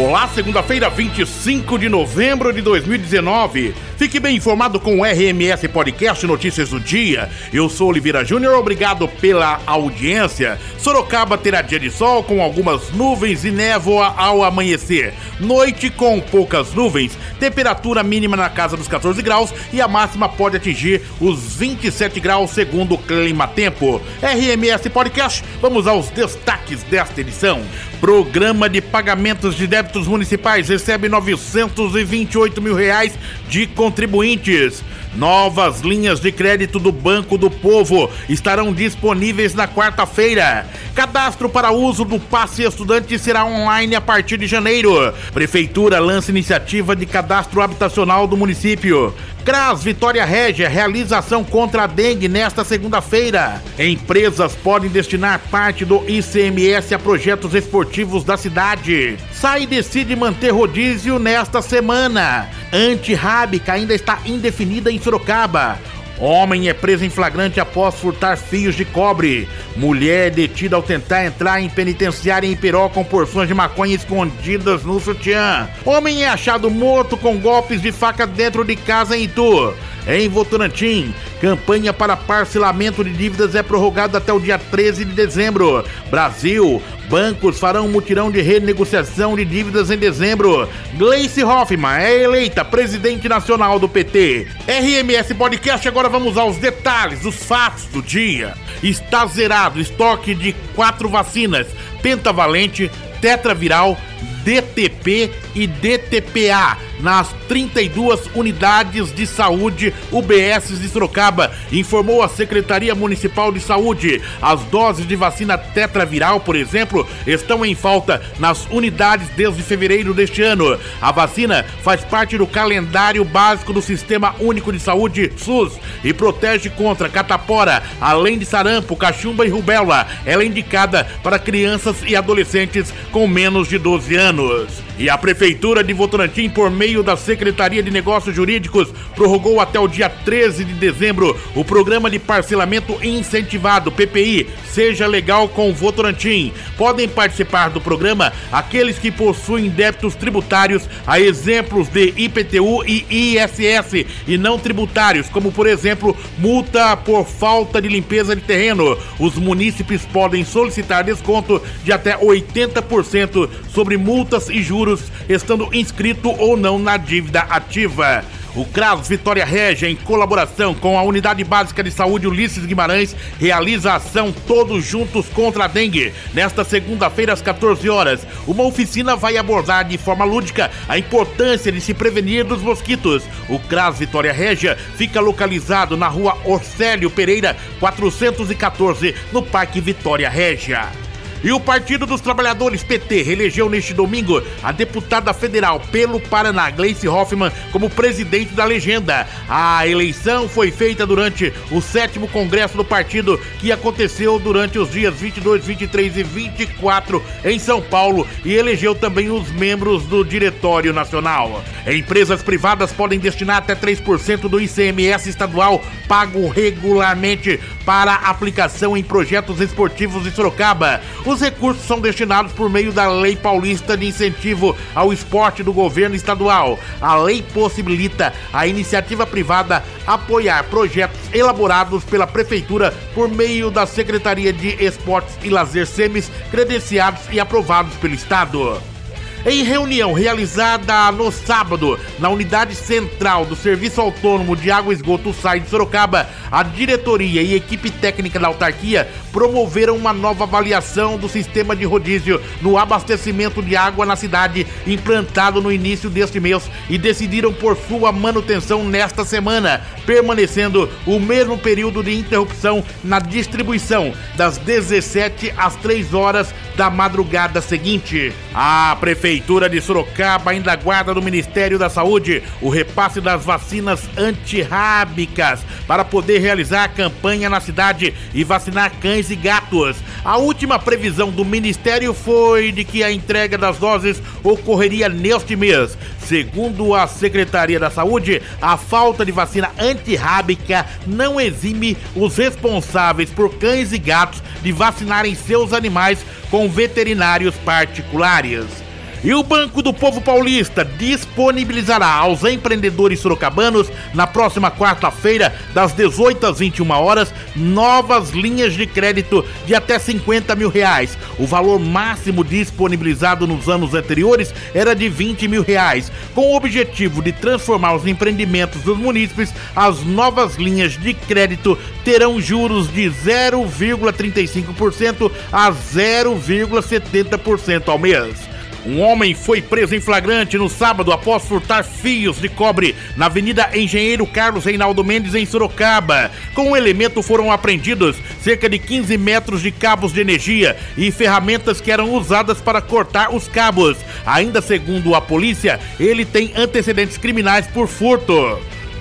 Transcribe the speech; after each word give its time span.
Olá, 0.00 0.26
segunda-feira, 0.28 0.88
25 0.88 1.78
de 1.78 1.86
novembro 1.86 2.54
de 2.54 2.62
2019. 2.62 3.74
Fique 3.98 4.18
bem 4.18 4.34
informado 4.34 4.80
com 4.80 4.98
o 4.98 5.04
RMS 5.04 5.68
Podcast 5.68 6.26
Notícias 6.26 6.70
do 6.70 6.80
Dia. 6.80 7.28
Eu 7.52 7.68
sou 7.68 7.88
Oliveira 7.88 8.24
Júnior, 8.24 8.54
obrigado 8.54 9.06
pela 9.06 9.60
audiência. 9.66 10.58
Sorocaba 10.78 11.36
terá 11.36 11.60
dia 11.60 11.78
de 11.78 11.90
sol 11.90 12.24
com 12.24 12.40
algumas 12.40 12.90
nuvens 12.92 13.44
e 13.44 13.50
névoa 13.50 14.14
ao 14.16 14.42
amanhecer. 14.42 15.12
Noite 15.38 15.90
com 15.90 16.18
poucas 16.18 16.72
nuvens, 16.72 17.18
temperatura 17.38 18.02
mínima 18.02 18.38
na 18.38 18.48
casa 18.48 18.78
dos 18.78 18.88
14 18.88 19.20
graus 19.20 19.52
e 19.70 19.82
a 19.82 19.86
máxima 19.86 20.30
pode 20.30 20.56
atingir 20.56 21.02
os 21.20 21.56
27 21.56 22.18
graus 22.20 22.52
segundo 22.52 22.94
o 22.94 22.98
Clima 22.98 23.46
Tempo. 23.46 24.00
RMS 24.22 24.88
Podcast, 24.88 25.44
vamos 25.60 25.86
aos 25.86 26.08
destaques 26.08 26.82
desta 26.84 27.20
edição. 27.20 27.60
Programa 28.00 28.66
de 28.66 28.80
pagamentos 28.80 29.54
de 29.54 29.66
débitos 29.66 29.89
municipais 30.06 30.68
recebe 30.68 31.08
928 31.08 32.60
mil 32.60 32.74
reais 32.74 33.12
de 33.48 33.66
contribuintes. 33.66 34.82
Novas 35.14 35.80
linhas 35.80 36.20
de 36.20 36.30
crédito 36.30 36.78
do 36.78 36.92
Banco 36.92 37.36
do 37.36 37.50
Povo 37.50 38.08
estarão 38.28 38.72
disponíveis 38.72 39.54
na 39.54 39.66
quarta-feira. 39.66 40.66
Cadastro 40.94 41.48
para 41.48 41.72
uso 41.72 42.04
do 42.04 42.20
passe 42.20 42.62
estudante 42.62 43.18
será 43.18 43.44
online 43.44 43.96
a 43.96 44.00
partir 44.00 44.36
de 44.36 44.46
janeiro. 44.46 45.12
Prefeitura 45.32 45.98
lança 45.98 46.30
iniciativa 46.30 46.94
de 46.94 47.06
cadastro 47.06 47.60
habitacional 47.60 48.28
do 48.28 48.36
município. 48.36 49.12
CRAS 49.44 49.82
Vitória 49.82 50.24
Régia 50.24 50.68
realização 50.68 51.42
contra 51.42 51.84
a 51.84 51.86
dengue 51.86 52.28
nesta 52.28 52.62
segunda-feira. 52.62 53.60
Empresas 53.78 54.54
podem 54.54 54.90
destinar 54.90 55.40
parte 55.50 55.84
do 55.84 56.04
ICMS 56.08 56.94
a 56.94 56.98
projetos 56.98 57.54
esportivos 57.54 58.22
da 58.22 58.36
cidade. 58.36 59.16
SAI 59.32 59.66
decide 59.66 60.14
manter 60.14 60.50
rodízio 60.50 61.18
nesta 61.18 61.62
semana. 61.62 62.48
Antirrábica 62.72 63.72
ainda 63.72 63.94
está 63.94 64.20
indefinida 64.24 64.92
em 64.92 64.99
Sorocaba. 65.00 65.78
Homem 66.20 66.68
é 66.68 66.74
preso 66.74 67.02
em 67.02 67.08
flagrante 67.08 67.58
após 67.58 67.94
furtar 67.94 68.36
fios 68.36 68.74
de 68.74 68.84
cobre. 68.84 69.48
Mulher 69.74 70.26
é 70.26 70.30
detida 70.30 70.76
ao 70.76 70.82
tentar 70.82 71.24
entrar 71.24 71.62
em 71.62 71.68
penitenciária 71.70 72.46
em 72.46 72.54
Piró 72.54 72.90
com 72.90 73.02
porções 73.02 73.48
de 73.48 73.54
maconha 73.54 73.94
escondidas 73.94 74.84
no 74.84 75.00
sutiã. 75.00 75.66
Homem 75.82 76.22
é 76.22 76.28
achado 76.28 76.70
morto 76.70 77.16
com 77.16 77.38
golpes 77.38 77.80
de 77.80 77.90
faca 77.90 78.26
dentro 78.26 78.64
de 78.64 78.76
casa 78.76 79.16
em 79.16 79.24
Itu. 79.24 79.72
Em 80.10 80.28
Votorantim, 80.28 81.14
campanha 81.40 81.92
para 81.92 82.16
parcelamento 82.16 83.04
de 83.04 83.12
dívidas 83.12 83.54
é 83.54 83.62
prorrogada 83.62 84.18
até 84.18 84.32
o 84.32 84.40
dia 84.40 84.58
13 84.58 85.04
de 85.04 85.12
dezembro. 85.12 85.84
Brasil, 86.10 86.82
bancos 87.08 87.60
farão 87.60 87.86
mutirão 87.86 88.28
de 88.28 88.40
renegociação 88.40 89.36
de 89.36 89.44
dívidas 89.44 89.88
em 89.88 89.96
dezembro. 89.96 90.68
Gleice 90.94 91.44
Hoffmann 91.44 92.00
é 92.00 92.24
eleita 92.24 92.64
presidente 92.64 93.28
nacional 93.28 93.78
do 93.78 93.88
PT. 93.88 94.48
RMS 94.66 95.32
Podcast, 95.34 95.86
agora 95.86 96.08
vamos 96.08 96.36
aos 96.36 96.56
detalhes, 96.56 97.24
os 97.24 97.44
fatos 97.44 97.84
do 97.84 98.02
dia. 98.02 98.54
Está 98.82 99.24
zerado 99.26 99.80
estoque 99.80 100.34
de 100.34 100.56
quatro 100.74 101.08
vacinas: 101.08 101.68
pentavalente, 102.02 102.90
tetraviral, 103.20 103.96
DTP 104.42 105.30
e 105.54 105.68
DTPA 105.68 106.89
nas 107.02 107.28
32 107.48 108.30
unidades 108.34 109.12
de 109.12 109.26
saúde 109.26 109.92
UBS 110.10 110.78
de 110.80 110.88
Sorocaba, 110.88 111.50
informou 111.72 112.22
a 112.22 112.28
Secretaria 112.28 112.94
Municipal 112.94 113.52
de 113.52 113.60
Saúde. 113.60 114.20
As 114.40 114.60
doses 114.64 115.06
de 115.06 115.16
vacina 115.16 115.56
tetraviral, 115.56 116.40
por 116.40 116.56
exemplo, 116.56 117.06
estão 117.26 117.64
em 117.64 117.74
falta 117.74 118.22
nas 118.38 118.66
unidades 118.70 119.28
desde 119.36 119.62
fevereiro 119.62 120.14
deste 120.14 120.42
ano. 120.42 120.78
A 121.00 121.12
vacina 121.12 121.64
faz 121.82 122.02
parte 122.04 122.36
do 122.36 122.46
calendário 122.46 123.24
básico 123.24 123.72
do 123.72 123.82
Sistema 123.82 124.34
Único 124.38 124.72
de 124.72 124.80
Saúde, 124.80 125.32
SUS, 125.36 125.78
e 126.04 126.12
protege 126.12 126.70
contra 126.70 127.08
catapora, 127.08 127.82
além 128.00 128.38
de 128.38 128.44
sarampo, 128.44 128.96
cachumba 128.96 129.46
e 129.46 129.48
rubéola. 129.48 130.06
Ela 130.24 130.42
é 130.42 130.46
indicada 130.46 131.06
para 131.22 131.38
crianças 131.38 131.96
e 132.06 132.16
adolescentes 132.16 132.92
com 133.10 133.26
menos 133.26 133.68
de 133.68 133.78
12 133.78 134.16
anos. 134.16 134.89
E 135.00 135.08
a 135.08 135.16
Prefeitura 135.16 135.82
de 135.82 135.94
Votorantim, 135.94 136.50
por 136.50 136.70
meio 136.70 137.02
da 137.02 137.16
Secretaria 137.16 137.82
de 137.82 137.90
Negócios 137.90 138.36
Jurídicos, 138.36 138.92
prorrogou 139.16 139.58
até 139.58 139.80
o 139.80 139.88
dia 139.88 140.10
13 140.10 140.62
de 140.62 140.74
dezembro 140.74 141.34
o 141.54 141.64
programa 141.64 142.10
de 142.10 142.18
parcelamento 142.18 143.02
incentivado 143.02 143.90
PPI 143.90 144.46
Seja 144.66 145.06
Legal 145.06 145.48
com 145.48 145.72
Votorantim. 145.72 146.52
Podem 146.76 147.08
participar 147.08 147.70
do 147.70 147.80
programa 147.80 148.30
aqueles 148.52 148.98
que 148.98 149.10
possuem 149.10 149.70
débitos 149.70 150.14
tributários, 150.14 150.86
a 151.06 151.18
exemplos 151.18 151.88
de 151.88 152.12
IPTU 152.18 152.84
e 152.86 153.06
ISS, 153.38 154.04
e 154.28 154.36
não 154.36 154.58
tributários, 154.58 155.30
como 155.30 155.50
por 155.50 155.66
exemplo, 155.66 156.14
multa 156.36 156.94
por 156.94 157.26
falta 157.26 157.80
de 157.80 157.88
limpeza 157.88 158.36
de 158.36 158.42
terreno. 158.42 158.98
Os 159.18 159.36
munícipes 159.36 160.04
podem 160.04 160.44
solicitar 160.44 161.04
desconto 161.04 161.62
de 161.82 161.90
até 161.90 162.18
80% 162.18 163.48
sobre 163.72 163.96
multas 163.96 164.50
e 164.50 164.62
juros 164.62 164.89
estando 165.28 165.68
inscrito 165.74 166.30
ou 166.30 166.56
não 166.56 166.78
na 166.78 166.96
dívida 166.96 167.40
ativa. 167.40 168.24
O 168.54 168.64
CRAS 168.64 169.08
Vitória 169.08 169.44
Régia, 169.44 169.88
em 169.88 169.94
colaboração 169.94 170.74
com 170.74 170.98
a 170.98 171.02
Unidade 171.02 171.44
Básica 171.44 171.84
de 171.84 171.90
Saúde 171.90 172.26
Ulisses 172.26 172.66
Guimarães, 172.66 173.14
realiza 173.38 173.92
a 173.92 173.96
ação 173.96 174.32
Todos 174.32 174.84
Juntos 174.84 175.26
contra 175.28 175.64
a 175.64 175.68
Dengue. 175.68 176.12
Nesta 176.34 176.64
segunda-feira, 176.64 177.32
às 177.32 177.40
14 177.40 177.88
horas, 177.88 178.26
uma 178.48 178.64
oficina 178.64 179.14
vai 179.14 179.36
abordar 179.36 179.84
de 179.84 179.96
forma 179.96 180.24
lúdica 180.24 180.68
a 180.88 180.98
importância 180.98 181.70
de 181.70 181.80
se 181.80 181.94
prevenir 181.94 182.44
dos 182.44 182.60
mosquitos. 182.60 183.22
O 183.48 183.58
CRAS 183.60 184.00
Vitória 184.00 184.32
Régia 184.32 184.76
fica 184.96 185.20
localizado 185.20 185.96
na 185.96 186.08
rua 186.08 186.36
Orcélio 186.44 187.08
Pereira, 187.08 187.56
414, 187.78 189.14
no 189.32 189.44
Parque 189.44 189.80
Vitória 189.80 190.28
Régia. 190.28 191.09
E 191.42 191.52
o 191.52 191.60
Partido 191.60 192.04
dos 192.04 192.20
Trabalhadores 192.20 192.82
PT 192.82 193.22
reelegeu 193.22 193.68
neste 193.70 193.94
domingo 193.94 194.42
a 194.62 194.72
deputada 194.72 195.32
federal 195.32 195.80
pelo 195.80 196.20
Paraná, 196.20 196.70
Gleice 196.70 197.08
Hoffmann, 197.08 197.50
como 197.72 197.88
presidente 197.88 198.52
da 198.52 198.64
legenda. 198.64 199.26
A 199.48 199.86
eleição 199.86 200.48
foi 200.48 200.70
feita 200.70 201.06
durante 201.06 201.52
o 201.70 201.80
sétimo 201.80 202.28
congresso 202.28 202.76
do 202.76 202.84
partido, 202.84 203.40
que 203.58 203.72
aconteceu 203.72 204.38
durante 204.38 204.78
os 204.78 204.90
dias 204.90 205.14
22, 205.14 205.64
23 205.64 206.18
e 206.18 206.22
24 206.22 207.22
em 207.44 207.58
São 207.58 207.80
Paulo 207.80 208.26
e 208.44 208.54
elegeu 208.54 208.94
também 208.94 209.30
os 209.30 209.50
membros 209.50 210.04
do 210.04 210.22
Diretório 210.22 210.92
Nacional. 210.92 211.64
Empresas 211.86 212.42
privadas 212.42 212.92
podem 212.92 213.18
destinar 213.18 213.58
até 213.58 213.74
3% 213.74 214.40
do 214.42 214.60
ICMS 214.60 215.30
estadual 215.30 215.82
pago 216.06 216.48
regularmente 216.48 217.60
para 217.84 218.14
aplicação 218.14 218.96
em 218.96 219.02
projetos 219.02 219.60
esportivos 219.60 220.24
de 220.24 220.30
Sorocaba. 220.32 221.00
Os 221.30 221.40
recursos 221.40 221.86
são 221.86 222.00
destinados 222.00 222.52
por 222.52 222.68
meio 222.68 222.90
da 222.90 223.08
Lei 223.08 223.36
Paulista 223.36 223.96
de 223.96 224.04
Incentivo 224.04 224.76
ao 224.92 225.12
Esporte 225.12 225.62
do 225.62 225.72
governo 225.72 226.16
estadual. 226.16 226.76
A 227.00 227.14
lei 227.14 227.40
possibilita 227.54 228.34
a 228.52 228.66
iniciativa 228.66 229.24
privada 229.24 229.84
apoiar 230.04 230.64
projetos 230.64 231.20
elaborados 231.32 232.02
pela 232.02 232.26
Prefeitura 232.26 232.92
por 233.14 233.28
meio 233.28 233.70
da 233.70 233.86
Secretaria 233.86 234.52
de 234.52 234.70
Esportes 234.84 235.38
e 235.44 235.50
Lazer 235.50 235.86
SEMES, 235.86 236.28
credenciados 236.50 237.22
e 237.30 237.38
aprovados 237.38 237.94
pelo 237.98 238.14
Estado. 238.14 238.82
Em 239.46 239.62
reunião 239.62 240.12
realizada 240.12 241.10
no 241.12 241.32
sábado 241.32 241.98
na 242.18 242.28
unidade 242.28 242.74
central 242.74 243.46
do 243.46 243.56
Serviço 243.56 243.98
Autônomo 243.98 244.54
de 244.54 244.70
Água 244.70 244.92
e 244.92 244.96
Esgoto 244.96 245.32
SAI 245.32 245.60
de 245.60 245.70
Sorocaba, 245.70 246.28
a 246.50 246.62
diretoria 246.62 247.42
e 247.42 247.54
equipe 247.54 247.90
técnica 247.90 248.38
da 248.38 248.48
autarquia 248.48 249.08
promoveram 249.32 249.96
uma 249.96 250.12
nova 250.12 250.44
avaliação 250.44 251.16
do 251.16 251.28
sistema 251.28 251.76
de 251.76 251.84
rodízio 251.84 252.40
no 252.60 252.76
abastecimento 252.76 253.62
de 253.62 253.76
água 253.76 254.04
na 254.04 254.16
cidade, 254.16 254.66
implantado 254.86 255.60
no 255.60 255.70
início 255.70 256.10
deste 256.10 256.40
mês, 256.40 256.68
e 256.88 256.98
decidiram 256.98 257.52
por 257.52 257.76
sua 257.76 258.10
manutenção 258.10 258.84
nesta 258.84 259.24
semana, 259.24 259.82
permanecendo 260.04 260.88
o 261.06 261.20
mesmo 261.20 261.56
período 261.56 262.02
de 262.02 262.18
interrupção 262.18 262.84
na 263.04 263.18
distribuição, 263.18 264.12
das 264.36 264.58
17 264.58 265.52
às 265.56 265.76
3 265.76 266.14
horas 266.14 266.52
da 266.76 266.90
madrugada 266.90 267.60
seguinte. 267.60 268.32
A 268.54 268.96
Prefeitura 268.98 269.68
de 269.68 269.80
Sorocaba 269.80 270.50
ainda 270.50 270.72
aguarda 270.72 271.14
do 271.14 271.22
Ministério 271.22 271.78
da 271.78 271.90
Saúde 271.90 272.42
o 272.60 272.68
repasse 272.68 273.20
das 273.20 273.44
vacinas 273.44 274.08
antirrábicas 274.16 275.60
para 275.90 276.04
poder 276.04 276.38
realizar 276.38 276.84
a 276.84 276.88
campanha 276.88 277.50
na 277.50 277.58
cidade 277.58 278.14
e 278.32 278.44
vacinar 278.44 278.92
cães 279.00 279.28
e 279.28 279.34
gatos. 279.34 279.96
A 280.24 280.36
última 280.36 280.78
previsão 280.78 281.30
do 281.32 281.44
Ministério 281.44 282.14
foi 282.14 282.70
de 282.70 282.84
que 282.84 283.02
a 283.02 283.10
entrega 283.10 283.58
das 283.58 283.76
doses 283.76 284.22
ocorreria 284.44 285.08
neste 285.08 285.56
mês. 285.56 285.98
Segundo 286.20 286.94
a 286.94 287.08
Secretaria 287.08 287.80
da 287.80 287.90
Saúde, 287.90 288.40
a 288.62 288.76
falta 288.76 289.24
de 289.24 289.32
vacina 289.32 289.72
antirrábica 289.80 290.86
não 291.08 291.40
exime 291.40 291.96
os 292.14 292.36
responsáveis 292.36 293.30
por 293.30 293.52
cães 293.56 293.92
e 293.92 293.98
gatos 293.98 294.40
de 294.62 294.70
vacinarem 294.70 295.34
seus 295.34 295.72
animais 295.72 296.24
com 296.52 296.68
veterinários 296.68 297.56
particulares. 297.64 298.89
E 299.22 299.34
o 299.34 299.42
Banco 299.42 299.82
do 299.82 299.92
Povo 299.92 300.22
Paulista 300.22 300.82
disponibilizará 300.82 302.06
aos 302.06 302.42
empreendedores 302.42 303.20
sorocabanos, 303.20 303.92
na 304.14 304.26
próxima 304.26 304.70
quarta-feira, 304.70 305.54
das 305.74 305.92
18 305.92 306.46
às 306.46 306.58
21 306.58 306.90
horas, 306.90 307.30
novas 307.54 308.30
linhas 308.30 308.72
de 308.72 308.86
crédito 308.86 309.44
de 309.66 309.74
até 309.74 309.98
50 309.98 310.56
mil 310.56 310.70
reais. 310.70 311.18
O 311.38 311.46
valor 311.46 311.78
máximo 311.78 312.42
disponibilizado 312.42 313.46
nos 313.46 313.68
anos 313.68 313.92
anteriores 313.92 314.54
era 314.74 314.94
de 314.94 315.10
20 315.10 315.46
mil 315.48 315.62
reais, 315.62 316.10
com 316.34 316.52
o 316.52 316.56
objetivo 316.56 317.22
de 317.22 317.30
transformar 317.30 317.96
os 317.96 318.06
empreendimentos 318.06 318.80
dos 318.80 318.96
munícipes, 318.96 319.52
as 319.76 320.02
novas 320.02 320.56
linhas 320.56 320.98
de 320.98 321.12
crédito 321.12 321.76
terão 322.06 322.40
juros 322.40 322.90
de 322.90 323.10
0,35% 323.10 325.30
a 325.52 325.70
0,70% 325.70 327.88
ao 327.88 327.98
mês. 327.98 328.48
Um 328.84 329.00
homem 329.02 329.34
foi 329.34 329.60
preso 329.60 329.94
em 329.94 330.00
flagrante 330.00 330.56
no 330.56 330.68
sábado 330.68 331.12
após 331.12 331.44
furtar 331.44 331.84
fios 331.84 332.40
de 332.40 332.48
cobre 332.48 332.94
na 333.14 333.26
Avenida 333.26 333.68
Engenheiro 333.74 334.26
Carlos 334.26 334.64
Reinaldo 334.64 335.04
Mendes, 335.04 335.34
em 335.34 335.44
Sorocaba. 335.44 336.30
Com 336.54 336.70
o 336.70 336.76
elemento 336.76 337.22
foram 337.22 337.52
apreendidos 337.52 338.16
cerca 338.40 338.68
de 338.68 338.78
15 338.78 339.18
metros 339.18 339.60
de 339.60 339.70
cabos 339.70 340.12
de 340.12 340.20
energia 340.20 340.76
e 340.96 341.10
ferramentas 341.10 341.80
que 341.80 341.92
eram 341.92 342.14
usadas 342.14 342.60
para 342.60 342.80
cortar 342.80 343.34
os 343.34 343.46
cabos. 343.46 343.98
Ainda 344.24 344.62
segundo 344.62 345.14
a 345.14 345.20
polícia, 345.20 345.78
ele 345.98 346.24
tem 346.24 346.52
antecedentes 346.56 347.18
criminais 347.18 347.66
por 347.66 347.86
furto. 347.86 348.58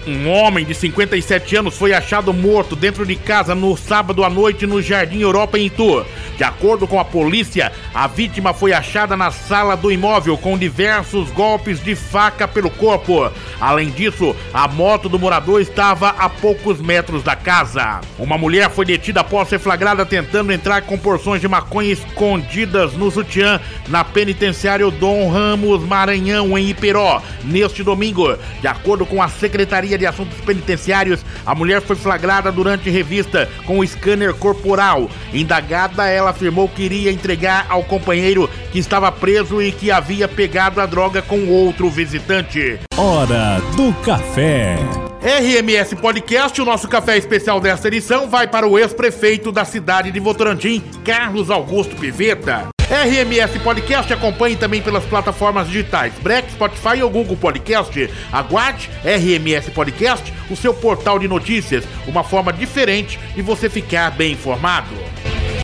Um 0.08 0.30
homem 0.30 0.66
de 0.66 0.74
57 0.74 1.58
anos 1.58 1.78
foi 1.78 1.94
achado 1.94 2.34
morto 2.34 2.76
dentro 2.76 3.06
de 3.06 3.16
casa 3.16 3.54
no 3.54 3.78
sábado 3.78 4.24
à 4.24 4.30
noite 4.30 4.66
no 4.66 4.82
Jardim 4.82 5.20
Europa 5.20 5.60
em 5.60 5.66
Itu. 5.66 6.06
De 6.40 6.46
acordo 6.46 6.88
com 6.88 6.98
a 6.98 7.04
polícia, 7.04 7.70
a 7.94 8.08
vítima 8.08 8.54
foi 8.54 8.72
achada 8.72 9.18
na 9.18 9.30
sala 9.30 9.76
do 9.76 9.92
imóvel 9.92 10.38
com 10.38 10.58
diversos 10.58 11.30
golpes 11.32 11.84
de 11.84 11.96
faca 11.96 12.48
pelo 12.48 12.70
corpo. 12.70 13.30
Além 13.60 13.90
disso, 13.90 14.34
a 14.54 14.66
moto 14.66 15.10
do 15.10 15.20
morador 15.20 15.60
estava 15.60 16.08
a 16.12 16.30
poucos 16.30 16.80
metros 16.80 17.24
da 17.24 17.36
casa. 17.36 18.00
Uma 18.18 18.38
mulher 18.38 18.70
foi 18.70 18.86
detida 18.86 19.20
após 19.20 19.50
ser 19.50 19.60
flagrada 19.60 20.06
tentando 20.06 20.54
entrar 20.54 20.84
com 20.84 20.98
porções 20.98 21.42
de 21.42 21.48
maconha 21.50 21.92
escondidas 21.92 22.94
no 22.94 23.12
sutiã 23.12 23.60
na 23.90 24.06
penitenciária 24.06 24.90
Dom 24.90 25.30
Ramos 25.30 25.84
Maranhão, 25.84 26.58
em 26.58 26.70
Iperó, 26.70 27.22
neste 27.44 27.84
domingo. 27.84 28.38
De 28.62 28.68
acordo 28.70 29.06
com 29.06 29.22
a 29.22 29.28
Secretaria 29.28 29.98
de 29.98 30.06
Assuntos 30.06 30.40
Penitenciários, 30.40 31.20
a 31.46 31.54
mulher 31.54 31.82
foi 31.82 31.98
flagrada 31.98 32.50
durante 32.50 32.90
revista 32.90 33.50
com 33.66 33.80
o 33.80 33.86
scanner 33.86 34.34
corporal. 34.34 35.10
Indagada, 35.34 36.08
ela 36.08 36.29
afirmou 36.30 36.70
que 36.70 36.84
iria 36.84 37.12
entregar 37.12 37.66
ao 37.70 37.84
companheiro 37.84 38.50
que 38.72 38.80
estava 38.80 39.12
preso 39.12 39.62
e 39.62 39.72
que 39.72 39.92
havia 39.92 40.28
pegado 40.28 40.80
a 40.80 40.86
droga 40.86 41.22
com 41.22 41.48
outro 41.48 41.90
visitante. 41.90 42.80
Hora 42.96 43.60
do 43.76 43.94
café. 44.02 44.78
RMS 45.22 45.96
Podcast, 45.96 46.62
o 46.62 46.66
nosso 46.66 46.88
café 46.88 47.18
especial 47.18 47.60
desta 47.60 47.90
edição 47.90 48.30
vai 48.30 48.48
para 48.48 48.66
o 48.66 48.80
ex-prefeito 48.80 49.52
da 49.52 49.66
cidade 49.66 50.12
de 50.12 50.20
Votorantim, 50.20 50.82
Carlos 51.04 51.52
Augusto 51.52 51.96
Piveta. 51.98 52.70
RMS 52.90 53.60
Podcast 53.60 54.12
acompanhe 54.12 54.56
também 54.56 54.82
pelas 54.82 55.06
plataformas 55.06 55.68
digitais 55.68 56.12
Break, 56.24 56.54
Spotify 56.54 57.04
ou 57.04 57.10
Google 57.10 57.38
Podcast. 57.38 58.10
Aguarde 58.32 58.90
RMS 59.04 59.70
Podcast, 59.70 60.34
o 60.50 60.56
seu 60.56 60.74
portal 60.74 61.20
de 61.20 61.28
notícias, 61.28 61.84
uma 62.08 62.24
forma 62.24 62.52
diferente 62.52 63.20
de 63.36 63.44
você 63.44 63.70
ficar 63.70 64.10
bem 64.12 64.32
informado. 64.32 64.96